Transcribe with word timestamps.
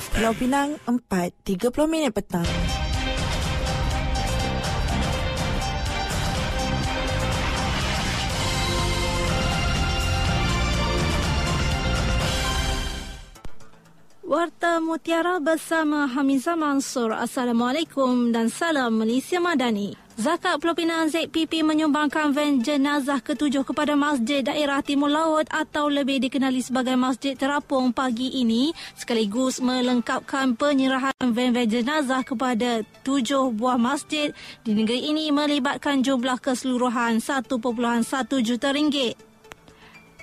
Pulau 0.00 0.32
Pinang 0.36 0.76
4.30 0.84 1.88
minit 1.88 2.12
petang. 2.12 2.44
Warta 14.26 14.82
Mutiara 14.84 15.40
bersama 15.40 16.04
Hamizah 16.10 16.58
Mansur. 16.58 17.14
Assalamualaikum 17.14 18.34
dan 18.34 18.52
salam 18.52 19.00
Malaysia 19.00 19.40
Madani. 19.40 20.05
Zakat 20.16 20.64
Pulau 20.64 20.72
Pinang 20.72 21.12
ZPP 21.12 21.60
menyumbangkan 21.60 22.32
van 22.32 22.64
jenazah 22.64 23.20
ketujuh 23.20 23.68
kepada 23.68 23.92
Masjid 23.92 24.40
Daerah 24.40 24.80
Timur 24.80 25.12
Laut 25.12 25.44
atau 25.52 25.92
lebih 25.92 26.24
dikenali 26.24 26.64
sebagai 26.64 26.96
Masjid 26.96 27.36
Terapung 27.36 27.92
pagi 27.92 28.32
ini 28.32 28.72
sekaligus 28.96 29.60
melengkapkan 29.60 30.56
penyerahan 30.56 31.12
van-van 31.20 31.68
jenazah 31.68 32.24
kepada 32.24 32.80
tujuh 33.04 33.52
buah 33.60 33.76
masjid 33.76 34.32
di 34.64 34.72
negeri 34.72 35.04
ini 35.04 35.28
melibatkan 35.28 36.00
jumlah 36.00 36.40
keseluruhan 36.40 37.20
1.1 37.20 37.52
juta 38.40 38.72
ringgit. 38.72 39.25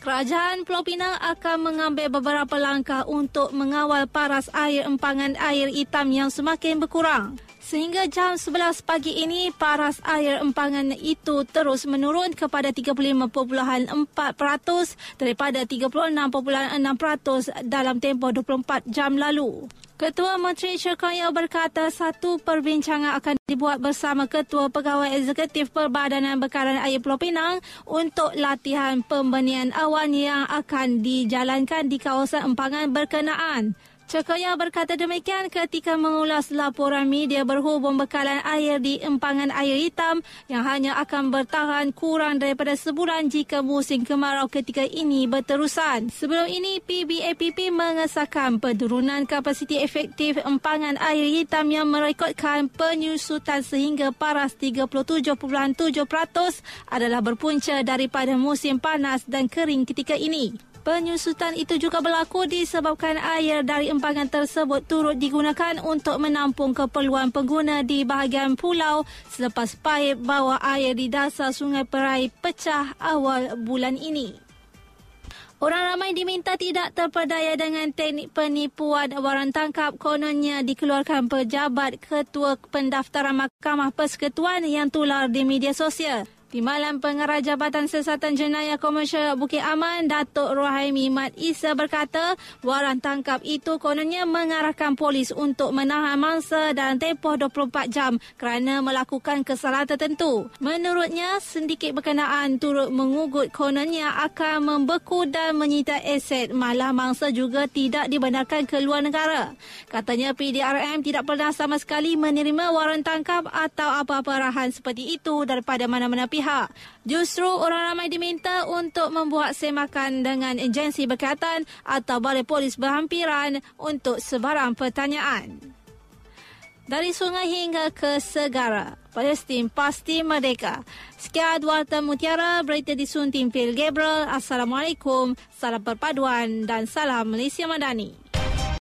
Kerajaan 0.00 0.64
Pulau 0.64 0.80
Pinang 0.80 1.12
akan 1.20 1.60
mengambil 1.60 2.08
beberapa 2.08 2.56
langkah 2.56 3.04
untuk 3.04 3.52
mengawal 3.52 4.08
paras 4.08 4.48
air 4.56 4.88
empangan 4.88 5.36
air 5.36 5.68
hitam 5.68 6.08
yang 6.08 6.32
semakin 6.32 6.80
berkurang. 6.80 7.36
Sehingga 7.60 8.08
jam 8.08 8.40
11 8.40 8.80
pagi 8.80 9.20
ini, 9.20 9.52
paras 9.52 10.00
air 10.08 10.40
empangan 10.40 10.96
itu 10.96 11.44
terus 11.44 11.84
menurun 11.84 12.32
kepada 12.32 12.72
35.4% 12.72 13.92
daripada 15.20 15.68
36.6% 15.68 17.68
dalam 17.68 18.00
tempoh 18.00 18.32
24 18.32 18.88
jam 18.88 19.20
lalu. 19.20 19.68
Ketua 20.00 20.40
Menteri 20.40 20.80
Syurkaya 20.80 21.28
berkata 21.28 21.92
satu 21.92 22.40
perbincangan 22.40 23.20
akan 23.20 23.36
dibuat 23.44 23.84
bersama 23.84 24.24
Ketua 24.24 24.72
Pegawai 24.72 25.12
Eksekutif 25.12 25.68
Perbadanan 25.76 26.40
Bekalan 26.40 26.80
Air 26.80 27.04
Pulau 27.04 27.20
Pinang 27.20 27.60
untuk 27.84 28.32
latihan 28.32 29.04
pembenian 29.04 29.76
awan 29.76 30.16
yang 30.16 30.48
akan 30.48 31.04
dijalankan 31.04 31.92
di 31.92 32.00
kawasan 32.00 32.48
empangan 32.48 32.88
berkenaan. 32.88 33.76
Cekaya 34.10 34.58
berkata 34.58 34.98
demikian 34.98 35.46
ketika 35.54 35.94
mengulas 35.94 36.50
laporan 36.50 37.06
media 37.06 37.46
berhubung 37.46 37.94
bekalan 37.94 38.42
air 38.42 38.82
di 38.82 38.98
empangan 38.98 39.54
air 39.54 39.78
hitam 39.86 40.18
yang 40.50 40.66
hanya 40.66 40.98
akan 40.98 41.30
bertahan 41.30 41.94
kurang 41.94 42.42
daripada 42.42 42.74
sebulan 42.74 43.30
jika 43.30 43.62
musim 43.62 44.02
kemarau 44.02 44.50
ketika 44.50 44.82
ini 44.82 45.30
berterusan. 45.30 46.10
Sebelum 46.10 46.50
ini, 46.50 46.82
PBAPP 46.82 47.70
mengesahkan 47.70 48.58
penurunan 48.58 49.30
kapasiti 49.30 49.78
efektif 49.78 50.42
empangan 50.42 50.98
air 50.98 51.30
hitam 51.30 51.70
yang 51.70 51.86
merekodkan 51.86 52.66
penyusutan 52.66 53.62
sehingga 53.62 54.10
paras 54.10 54.58
37.7% 54.58 55.38
adalah 56.90 57.22
berpunca 57.22 57.78
daripada 57.86 58.34
musim 58.34 58.82
panas 58.82 59.22
dan 59.30 59.46
kering 59.46 59.86
ketika 59.86 60.18
ini. 60.18 60.69
Penyusutan 60.80 61.52
itu 61.60 61.76
juga 61.76 62.00
berlaku 62.00 62.48
disebabkan 62.48 63.20
air 63.20 63.60
dari 63.60 63.92
empangan 63.92 64.32
tersebut 64.32 64.80
turut 64.88 65.12
digunakan 65.20 65.76
untuk 65.84 66.16
menampung 66.16 66.72
keperluan 66.72 67.28
pengguna 67.28 67.84
di 67.84 68.00
bahagian 68.08 68.56
pulau 68.56 69.04
selepas 69.28 69.76
paip 69.76 70.16
bawah 70.24 70.56
air 70.56 70.96
di 70.96 71.12
dasar 71.12 71.52
Sungai 71.52 71.84
Perai 71.84 72.32
pecah 72.32 72.96
awal 72.96 73.60
bulan 73.60 74.00
ini. 74.00 74.32
Orang 75.60 75.92
ramai 75.92 76.16
diminta 76.16 76.56
tidak 76.56 76.96
terpedaya 76.96 77.52
dengan 77.60 77.92
teknik 77.92 78.32
penipuan 78.32 79.12
waran 79.20 79.52
tangkap 79.52 79.92
kononnya 80.00 80.64
dikeluarkan 80.64 81.28
pejabat 81.28 82.00
ketua 82.00 82.56
pendaftaran 82.72 83.36
Mahkamah 83.36 83.92
Persekutuan 83.92 84.64
yang 84.64 84.88
tular 84.88 85.28
di 85.28 85.44
media 85.44 85.76
sosial. 85.76 86.39
Timbalan 86.50 86.98
Pengarah 86.98 87.38
Jabatan 87.38 87.86
Siasatan 87.86 88.34
Jenayah 88.34 88.74
Komersial 88.74 89.38
Bukit 89.38 89.62
Aman, 89.62 90.10
Datuk 90.10 90.50
Rohaimi 90.58 91.06
Mat 91.06 91.30
Isa 91.38 91.78
berkata, 91.78 92.34
waran 92.66 92.98
tangkap 92.98 93.38
itu 93.46 93.78
kononnya 93.78 94.26
mengarahkan 94.26 94.98
polis 94.98 95.30
untuk 95.30 95.70
menahan 95.70 96.18
mangsa 96.18 96.74
dalam 96.74 96.98
tempoh 96.98 97.38
24 97.38 97.94
jam 97.94 98.18
kerana 98.34 98.82
melakukan 98.82 99.46
kesalahan 99.46 99.94
tertentu. 99.94 100.50
Menurutnya, 100.58 101.38
sedikit 101.38 101.94
berkenaan 101.94 102.58
turut 102.58 102.90
mengugut 102.90 103.54
kononnya 103.54 104.10
akan 104.26 104.66
membeku 104.66 105.30
dan 105.30 105.54
menyita 105.54 106.02
aset 106.02 106.50
malah 106.50 106.90
mangsa 106.90 107.30
juga 107.30 107.70
tidak 107.70 108.10
dibenarkan 108.10 108.66
ke 108.66 108.82
luar 108.82 109.06
negara. 109.06 109.54
Katanya 109.86 110.34
PDRM 110.34 111.06
tidak 111.06 111.30
pernah 111.30 111.54
sama 111.54 111.78
sekali 111.78 112.18
menerima 112.18 112.74
waran 112.74 113.06
tangkap 113.06 113.46
atau 113.46 114.02
apa-apa 114.02 114.42
arahan 114.42 114.74
seperti 114.74 115.14
itu 115.14 115.46
daripada 115.46 115.86
mana-mana 115.86 116.26
pihak 116.26 116.39
pihak. 116.40 116.72
Justru 117.04 117.44
orang 117.44 117.92
ramai 117.92 118.08
diminta 118.08 118.64
untuk 118.64 119.12
membuat 119.12 119.52
semakan 119.52 120.24
dengan 120.24 120.56
agensi 120.56 121.04
berkaitan 121.04 121.68
atau 121.84 122.16
balai 122.16 122.48
polis 122.48 122.80
berhampiran 122.80 123.60
untuk 123.76 124.24
sebarang 124.24 124.72
pertanyaan. 124.72 125.60
Dari 126.90 127.14
sungai 127.14 127.46
hingga 127.46 127.94
ke 127.94 128.18
segara, 128.18 128.98
Palestin 129.14 129.70
pasti 129.70 130.26
merdeka. 130.26 130.82
Sekian 131.14 131.62
Warta 131.62 132.02
Mutiara, 132.02 132.58
berita 132.66 132.98
disunting 132.98 133.54
Phil 133.54 133.78
Gabriel. 133.78 134.26
Assalamualaikum, 134.26 135.38
salam 135.54 135.86
perpaduan 135.86 136.66
dan 136.66 136.90
salam 136.90 137.30
Malaysia 137.30 137.70
Madani. 137.70 138.29